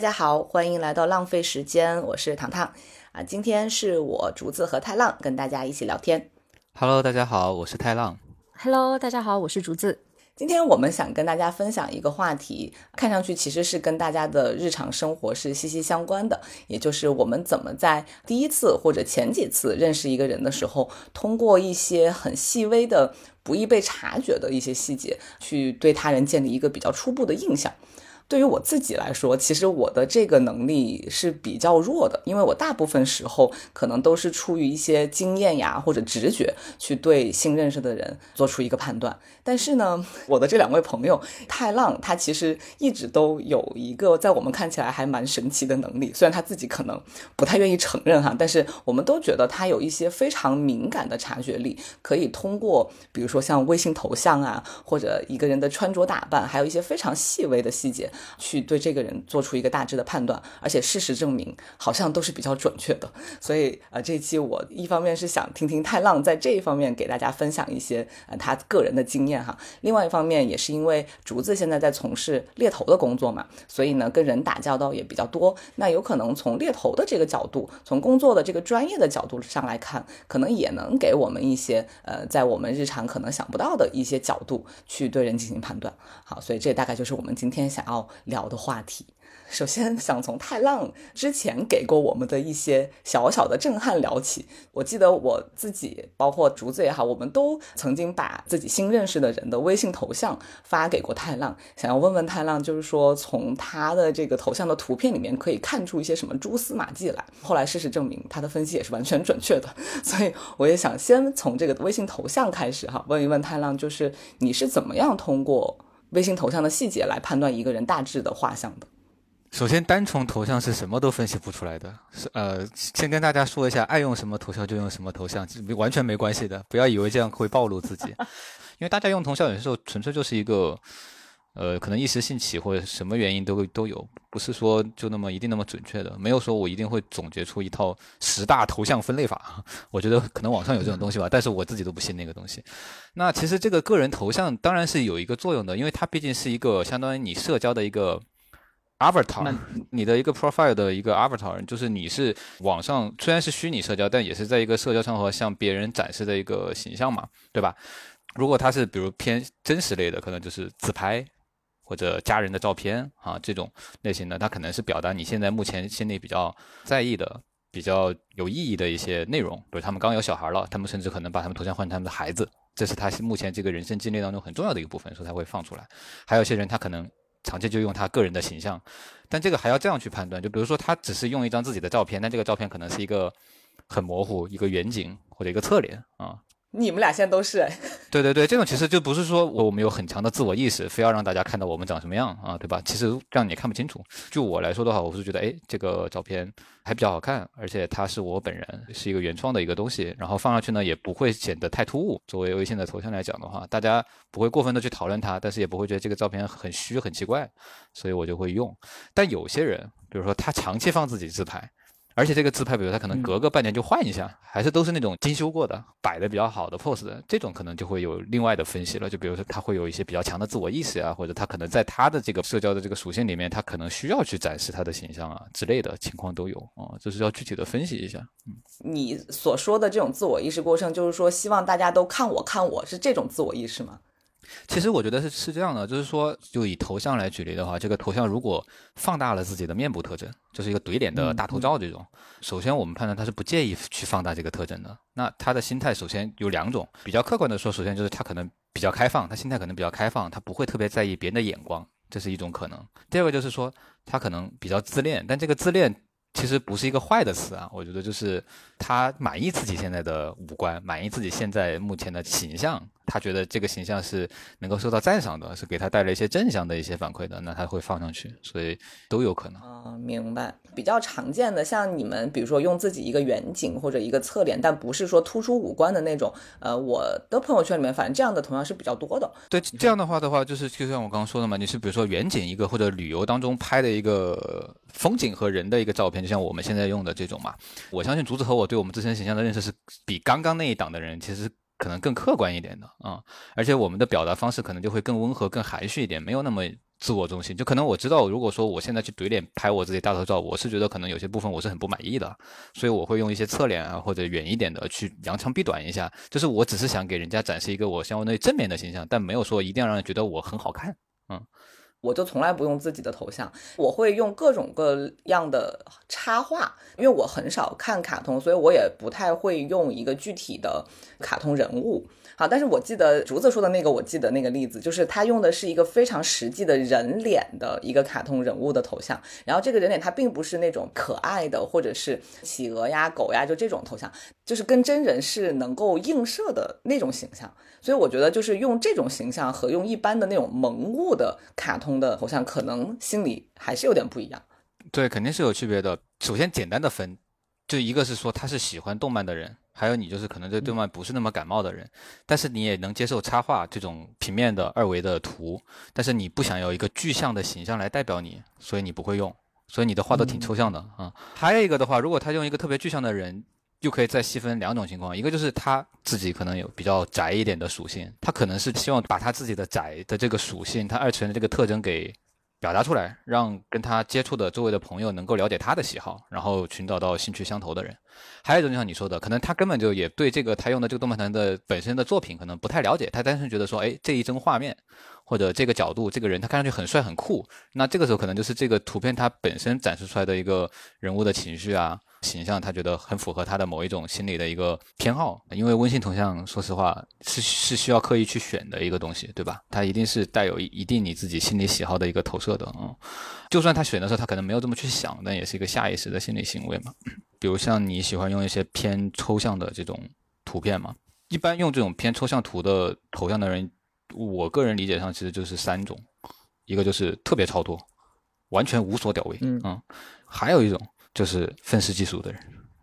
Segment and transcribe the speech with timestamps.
[0.00, 2.72] Hello，大家好，欢迎来到浪费时间，我是糖糖
[3.12, 3.22] 啊。
[3.22, 6.30] 今天是我竹子和太浪跟大家一起聊天。
[6.72, 8.18] Hello，大家好，我是太浪。
[8.56, 9.98] Hello，大家好，我是竹子。
[10.34, 27.70] 今天我们想跟大家分享一个话题，看上去其实是跟大家的日常生活是息息相关的，也就是我们怎么在第一次或者前几次认识一个人的时候，通过一些很细微的、不易被察觉的一些细节，去对他人建立一个比较初步的印象。
[28.30, 39.18] 对于我自己来说，其实我的这个能力是比较弱的，因为我大部分时候可能都是出于一些经验呀或者直觉去对新认识的人做出一个判断。
[39.42, 47.02] 但是呢，我的这两位朋友太浪，他其实一直都有一个在我们看起来还蛮神奇的能力，虽然他自己可能
[47.34, 58.08] 不太愿意承认哈，但是我们都觉得他有一些非常敏感的察觉力，可以通过比如说像微信头像啊，或者一个人的穿着打扮，还有一些非常细微的细节。
[58.38, 63.10] 去对这个人做出一个大致的判断，而且事实证明好像都是比较准确的。
[63.40, 75.56] 所以呃，这一期我一方面是想听听太浪在这一方面给大家分享一些呃他个人的经验哈，另外一方面也是因为竹子现在在从事猎头的工作嘛，所以呢跟人打交道也比较多。
[75.76, 85.92] 那有可能从猎头的这个角度，从工作的这个专业的角度上来看，可能也能给我们一些呃在我们日常可能想不到的一些角度去对人进行判断。
[86.24, 88.08] 好，所以这大概就是我们今天想要。
[88.24, 89.06] 聊的话题，
[89.48, 94.46] 首先想从太浪之前给过我们的一些小小的震撼聊起。
[94.72, 107.24] 我记得我自己，包括竹子也好，我们都曾经把自己新认识的人的微信头像发给过太浪，想要问问太浪，就是说从他的这个头像的图片里面可以看出一些什么蛛丝马迹来。
[107.42, 109.68] 后来事实证明，他的分析也是完全准确的。
[110.04, 115.76] 所以我也想先从这个微信头像开始哈，问一问太浪，就是你是怎么样通过。
[116.10, 118.86] 微信头像的细节来判断一个人大致的画像的。
[119.50, 121.92] 首先，单从头像是什么都分析不出来的。
[122.12, 126.64] 是呃，先跟大家说一下，爱用什么头像就用什么头像，完全没关系的。
[126.68, 128.08] 不要以为这样会暴露自己，
[128.78, 130.78] 因为大家用头像有时候纯粹就是一个。
[131.54, 139.64] 呃，可能一时兴起或者什么原因都都有，不是说就那么一定那么准确的，没有说我一定会总结出一套十大头像分类法。
[139.90, 142.62] 我觉得可能网上有这种东西吧，但是我自己都不信那个东西。
[143.14, 148.20] 那其实这个个人头像当然是有一个作用的，因为它毕竟是一个相当于你社交的一个
[149.00, 149.52] avatar，
[149.90, 157.74] 你的一个 profile 的一个 avatar，就是你是网上虽然是虚拟社交，但也是在一个社交场合向别人展示的一个形象嘛，对吧？
[158.36, 161.26] 如果它是比如偏真实类的，可能就是自拍。
[161.90, 163.68] 或者家人的照片啊，这种
[164.02, 167.42] 类型的，它可能是表达你现在目前心里比较在意的、
[167.72, 169.58] 比较有意义的一些内容。
[169.62, 175.84] 比如他们刚有小孩了，他们甚至可能把他们头像换成他们的孩子，这是他目前这个人生经历当中很重要的一个部分，所以他会放出来。
[176.24, 177.10] 还有些人他可能
[177.42, 178.80] 长期就用他个人的形象，
[179.28, 180.40] 但这个还要这样去判断。
[180.40, 183.32] 就比如说他只是用一张自己的照片，但这个照片可能是一个
[183.88, 186.38] 很模糊、一个远景或者一个侧脸啊。
[186.72, 187.68] 你们俩现在都是，
[188.12, 192.80] 对对对，这种其实就不是说我们有很强的自我意识，非要让大家看到我们长什么样啊，对吧？
[192.84, 194.00] 其实让你看不清楚。
[194.30, 196.48] 就我来说的话，我是觉得，哎，这个照片
[196.84, 202.22] 还比较好看，而且它是我本人，是一个原创的一个东西，然后放上去呢也不会显得太突兀。
[202.28, 207.50] 作为微信的头像来讲的话，大家不会过分的去讨论它，但是也不会觉得这个照片很虚很奇怪，
[207.92, 208.72] 所以我就会用。
[209.12, 211.68] 但有些人，比如说他长期放自己自拍。
[212.14, 219.08] 而且这个自拍，比如他可能隔个半年就换一下，还是都是那种精修过的、摆的比较好的 pose 的，这种可能就会有另外的分析了。
[219.08, 228.18] 就比如说他会有一些比较强的自我意识啊，或者他可能在他的这个社交的这个属性里面，他可能需要去展示他的形象啊之类的情况都有啊，就是要具体的分析一下。
[228.46, 228.54] 嗯，
[228.92, 234.00] 你所说的这种自我意识过剩，就是说希望大家都看我看我是这种自我意识吗？
[234.66, 238.64] 其实我觉得是是这样的，就是说，就以头像来举例的话，这个头像如果
[238.96, 242.04] 放大了自己的面部特征，就是一个怼脸的大头照这种，
[242.40, 244.96] 首先我们判断他是不介意去放大这个特征的。
[245.14, 252.84] 那他的心态首先有两种，比较客观的说，首先就是他可能比较开放，他心态可能比较开放，他不会特别在意别人的眼光，这是一种可能。
[253.08, 253.72] 第二个就是说，
[254.04, 255.94] 他可能比较自恋，但这个自恋。
[256.32, 258.42] 其实不是一个坏的词啊，我觉得就是
[258.78, 262.80] 他满意自己现在的五官，满意自己现在目前的形象，
[263.10, 264.28] 他觉得这个形象是
[264.60, 268.78] 能够受到赞赏的，是给他带来一些正向的一些反馈的，那他会放上去，所以
[269.08, 269.60] 都有可能。
[269.60, 270.54] 啊，明白。
[270.72, 279.28] 比较常见的，像你们比如说用自己一个远景或者一个侧脸，但不是说突出五官的那种，呃，我的朋友圈里面反正这样的同样是比较多的。
[279.48, 287.52] 对，这样的话的话，就是就像我刚刚说的嘛，你是比如说远景一个或者旅游当中拍的一个风景和人的一个照片，就像我们现在用的这种嘛。
[287.90, 289.72] 我相信竹子和我对我们自身形象的认识是
[290.06, 293.18] 比刚刚那一档的人其实可能更客观一点的啊，
[293.56, 296.62] 而且我们的表达方式可能就会更温和、更含蓄一点，没有那么
[296.98, 297.56] 自我中心。
[297.56, 302.36] 就可能我知道，如果说我现在去怼脸拍我自己大头照，我是觉得可能有些部分我是很不满意的，
[302.74, 306.12] 所以我会用一些侧脸啊或者远一点的去扬长避短一下。
[306.28, 310.94] 就是我只是想给人家展示一个我相对正面的形象，但没有说一定要让人觉得我很好看。
[311.30, 311.40] 嗯。
[312.00, 320.84] 我就从来不用自己的头像，我会用各种各样的插画，因为我很少看卡通，所以我也不太会用一个具体的
[321.18, 322.06] 卡通人物。
[322.36, 334.10] 好，但是我记得竹子说的那个，我记得那个例子，就是他用的是一个非常实际的人脸的一个卡通人物的头像，然后这个人脸他并不是那种可爱的，或者是企鹅呀、狗呀，就这种头像，
[334.46, 337.52] 就是跟真人是能够映射的那种形象。
[337.82, 344.40] 所以我觉得，就是用这种形象和用一般的那种萌物的卡通的头像，可能心里还是有点不一样。
[344.92, 345.98] 对，肯定是有区别的。
[346.20, 347.16] 首先，简单的分，
[347.66, 349.56] 就一个是说他是喜欢动漫的人。
[349.72, 351.88] 还有你就是可能对动漫不是那么感冒的人，
[352.26, 355.58] 但是你也能接受插画这种平面的二维的图，
[355.94, 359.34] 但是你不想要一个具象的形象来代表你，所以你不会用，
[359.68, 361.10] 所以你的画都挺抽象的啊。
[361.34, 363.42] 还有一个的话，如果他用一个特别具象的人，
[363.80, 372.12] 就可以再细分两种情况，一个就是他自己可能有比较宅一点的属性，他可能是希望把他自己的宅的这个属性，他二次元的这个特征给。
[372.62, 377.96] 表达出来，让跟他接触的周围的朋友能够了解他的喜好，然后寻找到兴趣相投的人。
[378.44, 384.76] 还有一种就像你说的，可能他根本就也对这个他用的这个动漫团的本身的作品可能不太了解，他单纯觉得说，哎，这一帧画面
[385.24, 387.48] 或者这个角度，这个人他看上去很帅很酷。
[387.72, 391.98] 那这个时候可能就是这个图片它本身展示出来的一个人物的情绪啊。
[392.22, 399.62] 形象，他觉得很符合他的某一种心理的一个偏好，因为微信头像，说实话是是需要刻意去选的一个东西，对吧？
[399.70, 402.94] 它一定是带有一定你自己心理喜好的一个投射的嗯。
[403.48, 406.92] 就算他选的时候，他可能没有这么去想，但也是一个下意识的心理行为嘛。
[407.40, 409.98] 比如像你喜欢用一些偏抽象的这种
[410.44, 410.94] 图片嘛，
[411.30, 413.70] 一般用这种偏抽象图的头像的人，
[414.14, 415.98] 我个人理解上其实就是三种，
[416.66, 417.78] 一个就是特别超脱，
[418.50, 419.80] 完全无所屌位，嗯，
[420.26, 420.78] 还有一种。
[421.14, 422.40] 就是愤世嫉俗的人，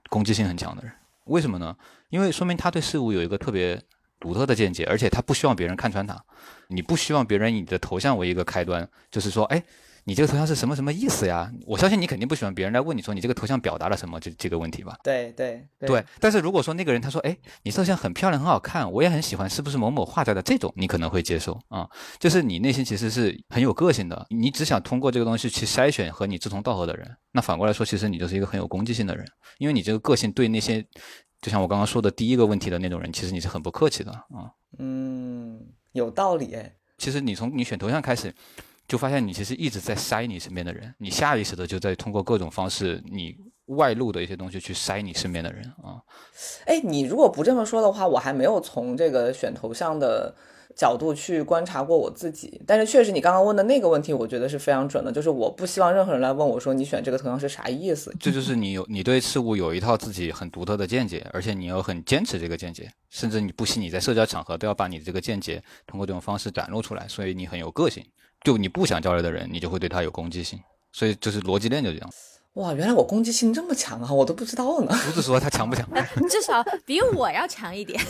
[0.10, 0.92] 攻击性很强的人，
[1.26, 1.76] 为什么呢？
[2.10, 3.82] 因为说明他对事物有一个特别
[4.20, 6.24] 独特的见解，而且他不希望别人看穿他。
[6.68, 9.64] 你不希望别人以你的头像为一个开端，就是说，哎。
[10.08, 11.52] 你这个头像是什么什么意思呀？
[11.66, 14.98] 我相信你肯定不喜欢别人来问你说你这个头像表达了什么这这个问题吧？
[15.04, 16.02] 对对对。
[16.22, 20.42] 但是如果说那个人他说，哎，你头像很漂亮很好看，我也很喜欢，是不是某某画家的？
[20.42, 21.86] 这种你可能会接受啊。
[22.20, 27.18] 就是你内心其实是很有个性的，你只想通过这个东西去筛选和你志同道合的人。
[27.34, 29.28] 那反过来说，其实你就是一个很有攻击性的人，
[29.58, 30.82] 因为你这个个性对那些，
[31.42, 34.56] 就像我刚刚说的第一个问题的那种人，其实你是很不客气的啊。
[34.80, 35.60] 嗯，
[35.92, 36.74] 有道理哎。
[36.98, 38.34] 其实你从你选头像开始。
[38.88, 43.36] 就发现你其实一直在筛你身边的人，你下意识的就在通过各种方式，你
[43.66, 46.02] 外露的一些东西去筛你身边的人啊。
[46.66, 50.36] 哎，你如果不这么说的话，我还没有从这个选头像的。
[50.76, 55.12] 角度去观察过我自己，但是确实你刚刚问的那个问题，我觉得是非常准的。
[55.12, 58.16] 就是我不希望任何人来问我说你选这个头像是啥意思。
[58.20, 68.06] 这就是你有你对事物有一套自己很独特的见解，而且你又很坚持这个见解，甚至你不惜你在社交场合都要把你这个见解通过这种方式展露出来，所以你很有个性。
[68.44, 70.60] 就你不想交流的人，你就会对他有攻击性。
[70.92, 72.10] 所以就是逻辑链就这样。
[72.54, 74.88] 哇，原来我攻击性这么强啊，我都不知道呢。
[75.06, 75.88] 不是说他强不强？
[76.16, 78.02] 你至少比我要强一点。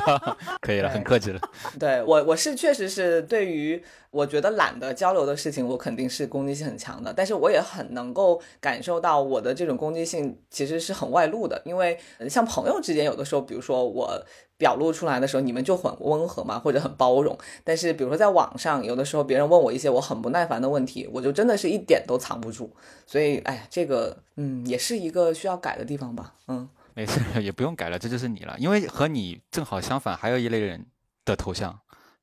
[0.60, 1.40] 可以了，很客气了。
[1.80, 7.10] 对我，我是确实是对于我觉得懒得交流的事情，我肯定是攻击性很强的。
[7.10, 14.22] 但是我也很能够感受到我的这种攻击性其实是很外露的，因为像朋友之间，有的时候，比如说我。
[14.58, 17.36] 表露出来的时候，你们就很温和嘛，或者很包容。
[17.62, 22.74] 但是，比如说在网上，有的时候别人问我一些我很不耐烦的问题，我就真的是一点都藏不住。
[23.06, 26.34] 所以，哎呀，这个，嗯，也是一个需要改的地方吧。
[26.48, 28.56] 嗯，没事， 也不用改了，这就是你了。
[28.58, 30.86] 因为和你正好相反，还有一类人
[31.26, 31.78] 的头像，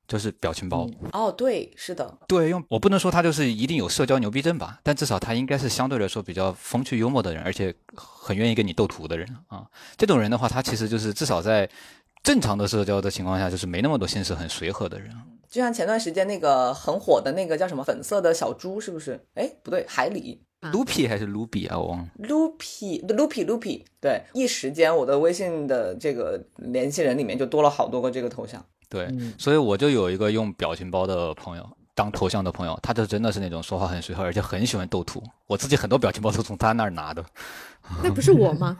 [0.08, 0.90] 就是表情包。
[1.12, 9.68] 哦，对，是的，对，用我不能说他就是一定有社交牛逼症吧，但至少他应该是相对来说比较风趣幽默的人，而且很愿意跟你斗图的人啊。
[9.96, 11.70] 这种人的话，他其实就是至少在。
[12.24, 15.12] 正常的社交的情况下，就是没那么多心思，很随和的人。
[15.50, 19.20] 就像前段时间那个很火的那个叫什么粉色的小猪，是不是？
[19.36, 21.78] 哎，不对，海里，Loopy 还是 Luby 啊？
[21.78, 22.08] 我忘了。
[22.20, 23.84] Loopy，Loopy，Loopy。
[24.00, 28.66] 对，一时间我的微信的这个联系人里面就多了好多个这个头像。
[28.90, 35.24] 对，所以我就有一个用表情包的朋友当头像的朋友，他就真的是那种说话很随和，而且很喜欢斗图。
[35.48, 37.24] 我自己很多表情包都从他那儿拿的。
[38.02, 38.78] 那不是我吗？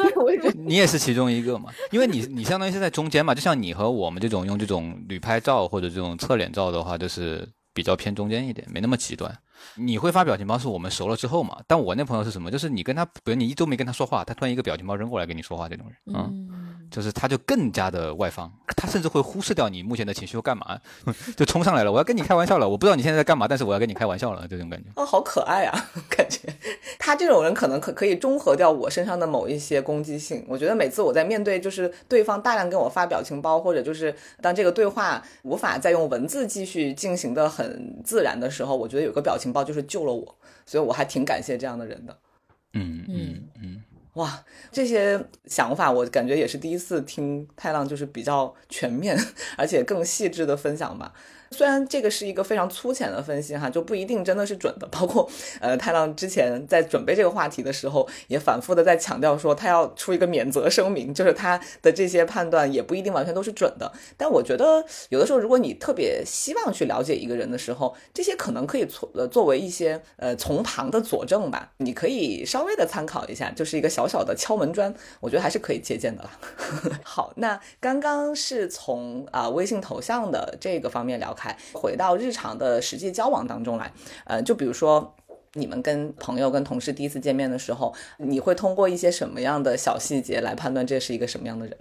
[0.56, 9.38] 你也是其中一个嘛，因为你你相当于是在中间嘛，就像你和我们这种用这种旅拍照或者这种侧脸照的话，就是比较偏中间一点，没那么极端。
[9.76, 11.58] 你会发表情包是我们熟了之后嘛？
[11.66, 12.50] 但我那朋友是什么？
[12.50, 16.48] 就是你跟他，比如你一周没跟他说话，他突然一个表情包扔过来跟你说话这种人，嗯。
[16.90, 20.78] 就是他就更加的外放，他甚至会忽视掉你目前的情绪要干嘛，
[21.36, 24.88] 就冲上来了，我要跟你开玩笑了，我不知道你现在在干嘛，但是我要跟你开玩笑了，这种感觉。
[24.96, 26.40] 哦，好可爱啊，感觉
[26.98, 30.42] 他这种人可能可可以中和掉我身上的某一些攻击性。
[30.48, 42.18] 我觉得每次我在面对就是对方大量跟我发表情包，或者就是当这个对话无法再用文字继续进行的很自然的时候，我觉得有个表情包就是救了我，所以我还挺感谢这样的人的。
[42.74, 43.82] 嗯嗯嗯。
[44.14, 49.16] 哇，这些想法我感觉也是第一次听太浪，就是比较全面
[49.56, 51.12] 而且更细致的分享吧。
[51.50, 54.86] 虽然这个是一个非常粗浅的分析哈，就不一定真的是准的。
[54.92, 55.28] 包括
[55.60, 63.90] 呃，太浪之前在准备这个话题的时候，也反复的在强调说，他要出一个免责声明，就是他的这些判断也不一定完全都是准的。
[64.16, 76.30] 但我觉得有的时候，如果你特别希望去了解一个人的时候，这些可能可以作呃作为一些呃从旁的佐证吧，你可以稍微的参考一下，就是一个小小的敲门砖，我觉得还是可以借鉴的啦。
[77.04, 81.34] 好，那刚刚是从啊微信头像的这个方面聊。
[81.38, 83.92] 开回到日常的实际交往当中来，
[84.24, 85.14] 呃，就比如说
[85.52, 91.78] 你们跟朋友、跟同事第一次见面的时候，你会通过一些什么样的小细节来判断这是一个什么样的人？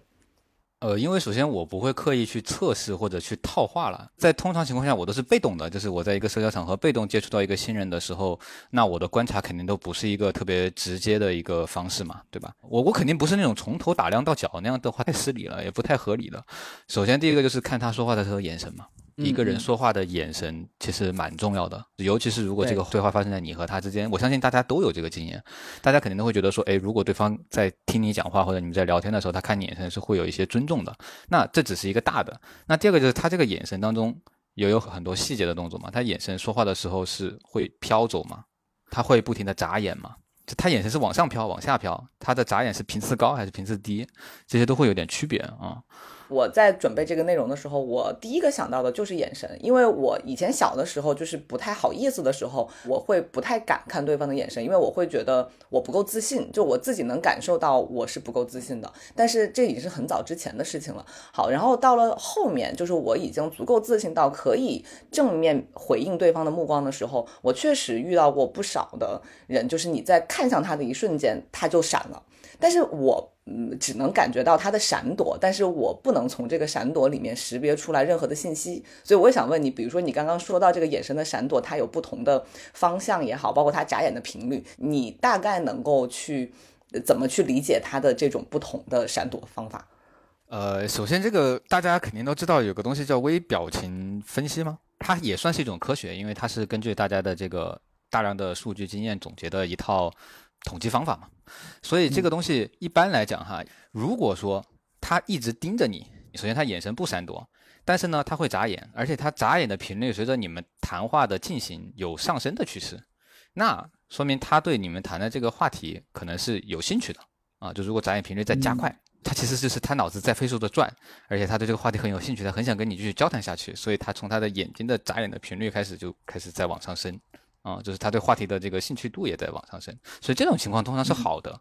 [0.79, 12.53] 呃，因为首先我不会刻意去测试或者去套话了，在通常情况下我都是被动的，就是我在一个社交场合被动接触到一个新人的时候，那我的观察肯定都不是一个特别直接的一个方式嘛，对吧？
[12.61, 16.45] 我我肯定不是那种从头打量到脚那样的话太失礼了，也不太合理的。
[16.87, 18.85] 首先第一个就是看他说话的时候眼神嘛。
[19.17, 25.43] 一个人说话的眼神其实蛮重要的，尤其是如果这个对话发生在你和他之间，我相信大家都有这个经验，
[25.81, 30.95] 大家肯定都会觉得说，哎，如果对方在听你讲话或者你们在聊天的时候，他看你眼神是会有一些尊重的。
[31.29, 34.15] 那这只是一个大的，那第二个就是他这个眼神当中
[34.53, 38.43] 也有很多细节的动作嘛，他眼神说话的时候是会飘走吗？
[38.91, 40.15] 他会不停的眨眼吗？
[40.45, 44.07] 就他眼神是往上飘、往下飘，他的眨眼是频次高还是频次低？
[44.45, 45.81] 这些都会有点区别啊。
[46.29, 58.91] 我在准备这个内容的时候，我第一个想到的就是眼神，因为我以前小的时候就是不太好意思的时候，我会不太敢看对方的眼神，因为我会觉得我不够自信，就我自己能感受到我是不够自信的。
[59.15, 61.05] 但是这已经是很早之前的事情了。
[61.31, 72.24] 好，然后到了后面，就是我已经足够自信到可以正面回应对方的目光的时候，我确实遇到过不少的人，就是你在看向他的一瞬间，他就闪了。
[72.60, 86.51] 但是我嗯，只能感觉到他的闪躲，但是我不能从这个闪躲里面识别出来任何的信息，所以我也想问你，比如说你刚刚说到这个眼神的闪躲，它有不同的方向也好，包括它眨眼的频率，你大概能够去
[87.05, 89.87] 怎么去理解它的这种不同的闪躲方法？
[90.49, 94.77] 呃，首先这个大家肯定都知道有个东西叫微表情分析吗？
[94.99, 100.11] 它也算是一种科学，因为它是根据大家的这个大量的数据经验总结的一套。
[100.67, 101.29] 统计方法嘛，
[101.81, 104.62] 所以这个东西一般来讲哈，如果说
[105.00, 107.50] 他一直盯着你，首先他眼神不闪躲，
[107.86, 113.01] 但是呢他会眨眼，而且他眨眼的频率随着你们谈话的进行有上升的趋势，
[113.53, 117.21] 那说明他对你们谈的这个话题可能是有兴趣的
[117.59, 117.71] 啊。
[117.71, 118.93] 就如果眨眼频率在加快，
[119.24, 120.93] 他其实就是他脑子在飞速的转，
[121.29, 127.17] 而且他对这个话题很有兴趣，他很想跟你继续交谈下去，所以他从他的眼睛的眨眼的频率开始就开始在往上升。
[127.67, 131.59] 啊，就是他对话题的这个兴趣度也在往上升，所以这种情况通常是好的。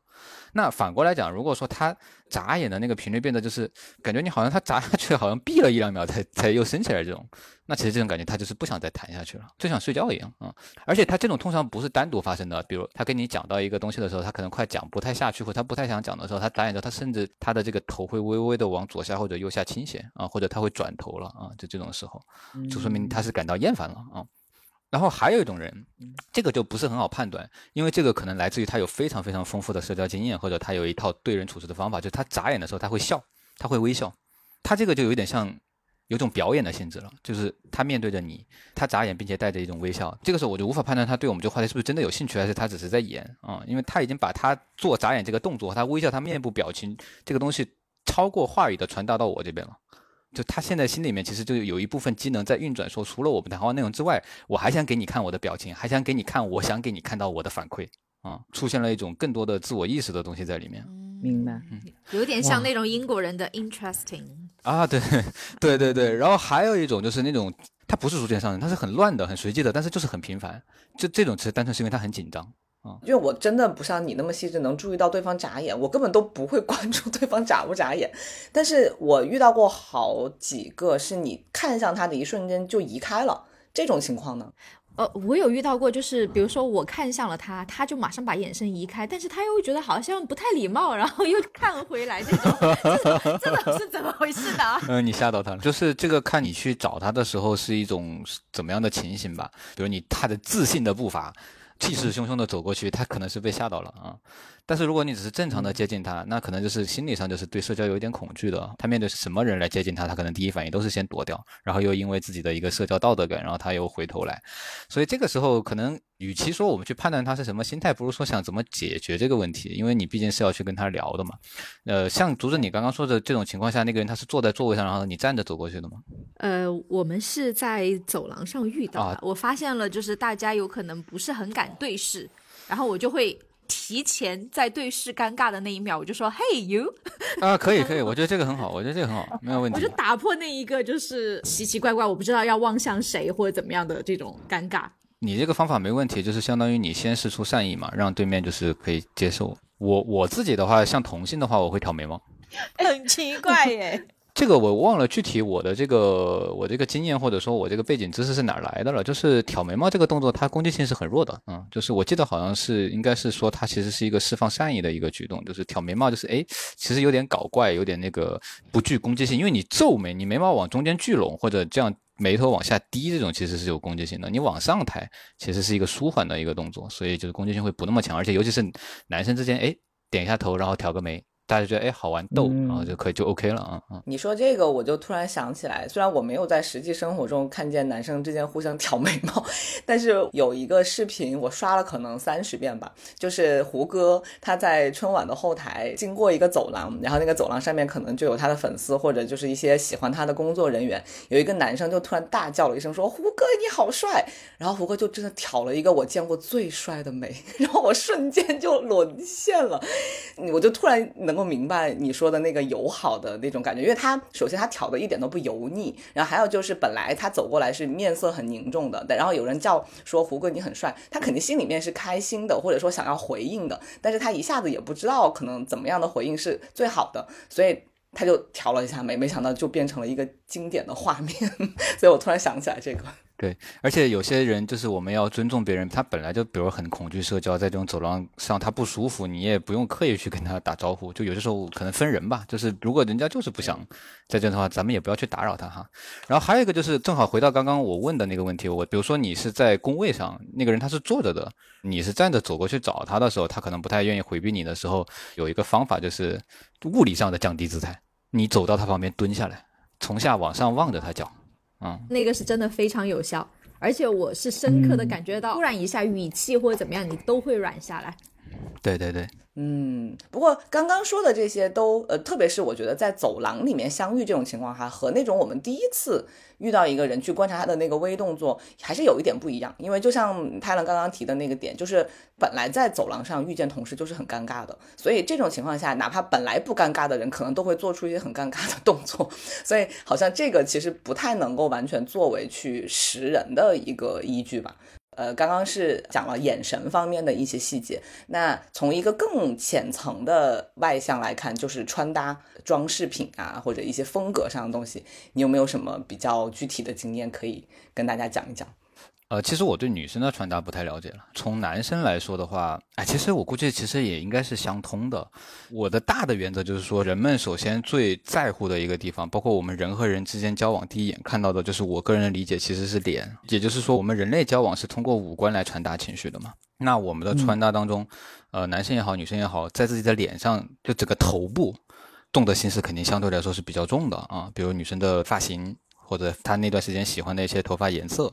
[0.53, 1.95] 那反过来讲，如果说他
[2.31, 3.71] 眨眼的那个频率变得就是
[4.03, 7.29] 感觉你好像他眨下去，好像闭了一两秒才才又升起来这种，
[7.67, 10.55] 那其实这种感觉他就是不想再谈下去了，就想睡觉一样啊。
[10.87, 22.23] 而且他这种通常不是单独发生的，比如他跟你讲到一个东西的时候，他可能快讲不太下去，或他不太想讲的时候，他眨眼着，他甚至他的这个头会微微的往左下或者右下倾斜啊，或者他会转头了啊，就这种时候，
[22.71, 24.25] 就说明他是感到厌烦了啊。
[24.91, 25.87] 然后还有一种人，
[26.33, 33.23] 这个就不是很好判断，因为这个可能来自于他有非常非常丰富的社交经验，或者他有一套对人处事的方法，就是他眨眼的时候他会笑，
[33.59, 34.13] 他会微笑，
[34.63, 35.53] 他这个就有点像
[36.07, 47.69] 有种表演的性质了，就是他面对着你，他眨眼并且带着一种微笑，这个时候我就无法判断他对我们这个话题是不是真的有兴趣，还是他只是在演啊，因为他已经把他做眨眼这个动作，他微笑，他面部表情这个东西
[48.05, 49.77] 超过话语的传达到我这边了。
[50.37, 57.89] 就他现在心里面其实就有一部分机能在运转，说除了我们谈话内容之外，我还想给你看我的表情，还想给你看，我想给你看到我的反馈
[58.21, 60.87] 啊，出现了一种更多的自我意识的东西在里面。
[61.23, 61.59] 明白，
[62.11, 64.27] 有点像那种英国人的 interesting
[64.63, 65.01] 啊，对
[65.59, 67.51] 对对对，然后还有一种就是那种
[67.89, 70.63] 他不是逐渐上升，他是很乱的、很随机的，但是就是很频繁，
[70.99, 72.53] 就这种其实单纯是因为他很紧张。
[73.03, 78.11] 因为我真的不像你那么细致，能注意到对方眨眼，我根本都不会关注对方眨不眨眼。
[78.53, 84.53] 但是我遇到过好几个，是你看向他的一瞬间就移开了这种情况呢。
[84.97, 92.53] 呃，我有遇到过，就是比如说我看向了他，他就马上把眼神移开，但是他又觉得好像不太礼貌，然后又看回来，这种
[92.83, 94.65] 这种这种是怎么回事呢？
[94.89, 98.25] 嗯，你吓到他了，就是这个看你去找他的时候是一种
[98.55, 99.51] 怎么样的情形吧？
[99.75, 101.31] 比如你踏着自信的步伐，
[101.79, 104.17] 气势汹汹的走过去，他可能是被吓到了啊。
[104.67, 108.69] 但是如果你只是正常的接近他，那可能就是心理上就是对社交有一点恐惧的。
[108.77, 114.43] 他面对什么人来接近他，他可能第一反应都是先躲掉，然后又因为自己的一个社交道德感，然后他又回头来。
[114.89, 121.37] 所以这个时候可能与其说我们去判断他是什么心态，不如说想怎么解决这个问题，因为你毕竟是要去跟他聊的嘛。
[121.85, 125.99] 呃，像竹子你刚刚说的这种情况下，那个人他是坐在座位上，然后你站着走过去的吗？
[126.39, 132.29] 呃，我们是在走廊上遇到的，我发现了就是大家有可能不是很敢对视，
[132.67, 133.39] 然后我就会。
[133.87, 136.93] 提前在对视尴尬的那一秒，我就说 “Hey you”，
[137.41, 139.79] 啊，可以可以，我觉得这个很好，我觉得这个很好，没有问题。
[139.81, 144.87] 我就打破那一个就是奇奇怪怪，我不知道要望向谁或者怎么样的这种尴尬。
[145.21, 149.57] 你这个方法没问题，就是相当于你先试出善意嘛，让对面就是可以接受。
[149.79, 152.21] 我我自己的话，像同性的话，我会挑眉毛，
[152.85, 154.09] 很奇怪耶。
[154.37, 159.03] 这个我忘了具体我的这个我这个经验或者说我这个背景知识是哪来的了。
[159.03, 161.41] 就是挑眉毛这个动作，它攻击性是很弱的。
[161.47, 165.43] 嗯，就是我记得好像是应该是说它其实是一个释放善意的一个举动。
[165.47, 166.45] 就是挑眉毛，就是哎，
[166.77, 168.39] 其实有点搞怪，有点那个
[168.71, 169.39] 不具攻击性。
[169.39, 174.29] 因为你皱眉，你眉毛往中间聚拢或者这样眉头往下低，这种其实是有攻击性的。
[174.29, 178.15] 你往上抬，其实是一个舒缓的一个动作，所以就是攻击性会不那么强。
[178.15, 178.63] 而且尤其是
[179.07, 179.75] 男生之间，哎，
[180.11, 181.25] 点一下头，然后挑个眉。
[181.47, 184.03] 大家觉得哎好玩逗，然后就可以就 OK 了啊啊！
[184.05, 189.45] 你说这个我就突然想起来，虽然我没有在实际生活中看见男生之间互相挑眉毛，
[189.87, 204.27] 但是有一个视频我刷了可能三十遍吧，就是胡歌他在春晚的后台经过一个走廊，然后那个走廊上面可能就有他的粉丝或者就是一些喜欢他的工作人员，有一个男生就突然大叫了一声说胡歌你好帅，
[204.59, 209.81] 然后胡歌就真的挑了一个我见过最帅的眉，然后我瞬间就沦 陷了，
[210.53, 211.36] 我就突然能。
[211.37, 227.79] 能够明白你说的那个友好的那种感觉，因为他首先他挑的一点都不油腻，然后还有就是本来他走过来是面色很凝重的，然后有人叫说胡歌你很帅，他肯定心里面是开心的，或者说想要回应的，但是他一下子也不知道可能怎么样的回应是最好的，所以
[228.13, 231.37] 他就挑了一下眉，没想到就变成了一个经典的画面，
[232.01, 233.05] 所以我突然想起来这个。
[233.39, 241.13] 对，而且有些人就是我们要尊重别人，他本来就比如很恐惧社交，在这种走廊上他不舒服，你也不用刻意去跟他打招呼。
[241.13, 243.79] 就有的时候可能分人吧，就是如果人家就是不想
[244.27, 245.87] 在这的话，咱们也不要去打扰他哈。
[246.27, 256.41] 然后还有一个就是正好回到刚刚我问的那个问题，我比如说你是在工位上，那个人他是坐着的，你是站着走过去找他的时候，他可能不太愿意回避你的时候，有一个方法就是
[256.87, 259.63] 物理上的降低姿态，你走到他旁边蹲下来，
[260.01, 261.31] 从下往上望着他脚。
[261.81, 263.47] 嗯，那个是真的非常有效，
[263.79, 268.15] 而且我是深刻的感觉到，突然一下语气或者怎么样，你都会软下来。
[268.83, 269.27] 对对对。
[269.59, 279.75] 嗯，不过刚刚说的这些都呃，特别是我觉得在走廊里面相遇这种情况哈，和那种我们第一次遇到一个人去观察他的那个微动作，还是有一点不一样。
[279.79, 282.07] 因为就像泰伦刚刚提的那个点，就是
[282.39, 289.31] 本来在走廊上遇见同事就是很尴尬的，所以这种情况下，哪怕本来不尴尬的人，可能都会做出一些很尴尬的动作。
[289.65, 294.77] 所以好像这个其实不太能够完全作为去识人的一个依据吧。
[295.17, 308.69] 呃，刚刚是讲了眼神方面的一些细节，那从一个更浅层的外向来看，就是穿搭、装饰品啊，或者一些风格上的东西，你有没有什么比较具体的经验可以跟大家讲一讲？
[309.29, 311.17] 呃，其实我对女生的穿搭不太了解了。
[311.35, 315.29] 从男生来说的话，哎，其实我估计其实也应该是相通的。
[315.73, 323.29] 我的大的原则就是说，人们首先最在乎的一个地方，包括我们人和人之间交往，第一眼看到的就是我个人的理解，其实是脸。
[323.49, 326.53] 也就是说，我们人类交往是通过五官来传达情绪的嘛。
[326.79, 328.07] 那我们的穿搭当中，
[328.53, 331.75] 呃，男生也好，女生也好，在自己的脸上，就整个头部
[332.31, 334.49] 动的心思肯定相对来说是比较重的啊。
[334.55, 335.77] 比如女生的发型。
[336.09, 338.33] 或者她那段时间喜欢的一些头发颜色，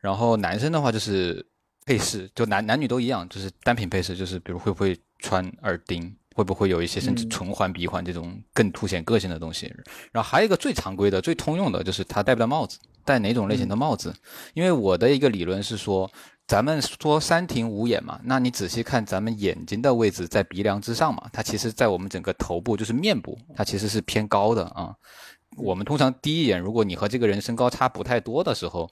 [0.00, 1.44] 然后男生的话就是
[1.84, 9.66] 配饰，就男男女都一样，就是单品配饰，就是比如会不会穿耳钉，会不会有一些甚至唇环、鼻环这种更凸显个性的东西。
[10.12, 14.14] 然后还有一个最常规的、最通用的，就是他戴不戴帽子，戴哪种类型的帽子。
[14.54, 16.10] 因为我的一个理论是说，
[16.46, 24.94] 咱们说三庭五眼嘛，那你仔细看咱们眼睛的位置在鼻梁之上嘛，它其实在我们整个头部就是面部，它其实是偏高的啊。
[25.56, 28.90] 我们通常第一眼，如果你和这个人身高差不太多的时候，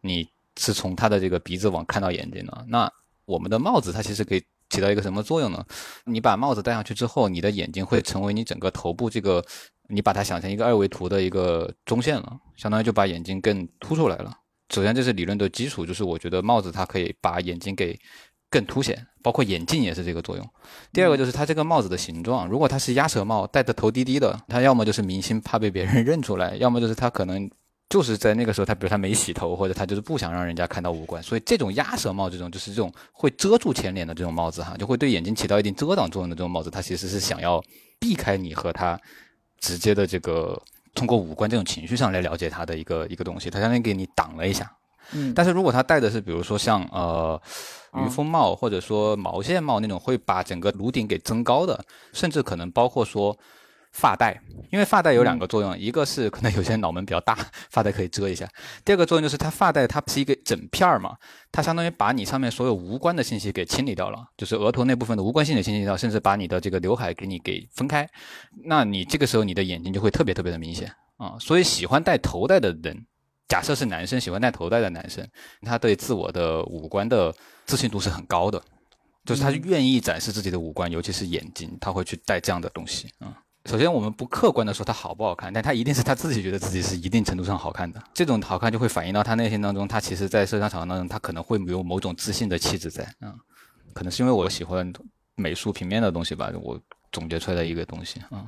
[0.00, 0.26] 你
[0.60, 2.64] 是从他的这个鼻子往看到眼睛的。
[2.68, 2.92] 那
[3.24, 5.64] 我们的帽子它其实可以起到一个什么作用呢？
[6.04, 9.42] 你把帽子戴上去之后，你的眼睛会成为你整个头部这个，
[9.88, 14.36] 你把它想成一个二维图的一个中线了，相当于就把眼睛更凸出来了。
[14.68, 17.98] 首先这是理论的基础，就是我觉得帽子它可以把眼睛给
[18.50, 20.46] 更凸显，包括眼镜也是这个作用。
[20.92, 27.50] 第二个就是它这个帽子的形状，如果它是鸭舌帽，戴的头低低的，它要么就是明星怕被别人认出来，要么就是他可能。
[27.90, 37.60] 就是在那个时候，他比如他没洗头，或者他就是不想让人家看到五官，所以这种鸭舌帽，这种就是这种会遮住前脸的这种帽子哈，就会对眼睛起到一定遮挡作用的这种帽子，他其实是想要
[37.98, 38.96] 避开你和他
[39.58, 40.56] 直接的这个
[40.94, 44.72] 通过五官这种情绪上来了解他的一个一个东西，他相当于给你挡了一下。
[45.10, 47.42] 嗯，但是如果他戴的是比如说像呃
[47.94, 53.36] 渔夫帽或者说毛线帽那种会把整个颅顶给增高的，甚至可能包括说。
[53.92, 57.36] 发带，因为发带有两个作用，一个是可能有些人脑门比较大，
[57.70, 58.46] 发带可以遮一下；
[58.84, 61.16] 第二个作用就是它发带它不是一个整片儿嘛，
[61.50, 68.08] 它相当于把你上面所有无关的信息给清理掉了，就是额头那部分的无关性的清理掉，甚至把你的这个刘海给你给分开，
[68.64, 71.36] 那你这个时候你的眼睛就会特别特别的明显啊。
[71.40, 73.06] 所以喜欢戴头戴的人，
[73.48, 75.28] 假设是男生喜欢戴头戴的男生，
[75.62, 77.34] 他对自我的五官的
[77.66, 78.62] 自信度是很高的，
[79.24, 83.36] 就是他愿意展示自己的五官，尤其是眼睛，他会去戴这样的东西啊。
[83.66, 88.02] 首先，我们不客观的说它好不好看，但它一定是他自己觉得自己是一定程度上好看的。
[88.14, 93.04] 这种好看就会反映到他内心当中，他其实，在社交场合当中，他可能会有某种自信的气质在。
[93.20, 93.34] 啊，
[93.92, 94.90] 可能是因为我喜欢
[95.34, 96.80] 美术平面的东西吧，我
[97.12, 98.46] 总结出来的一个东西啊。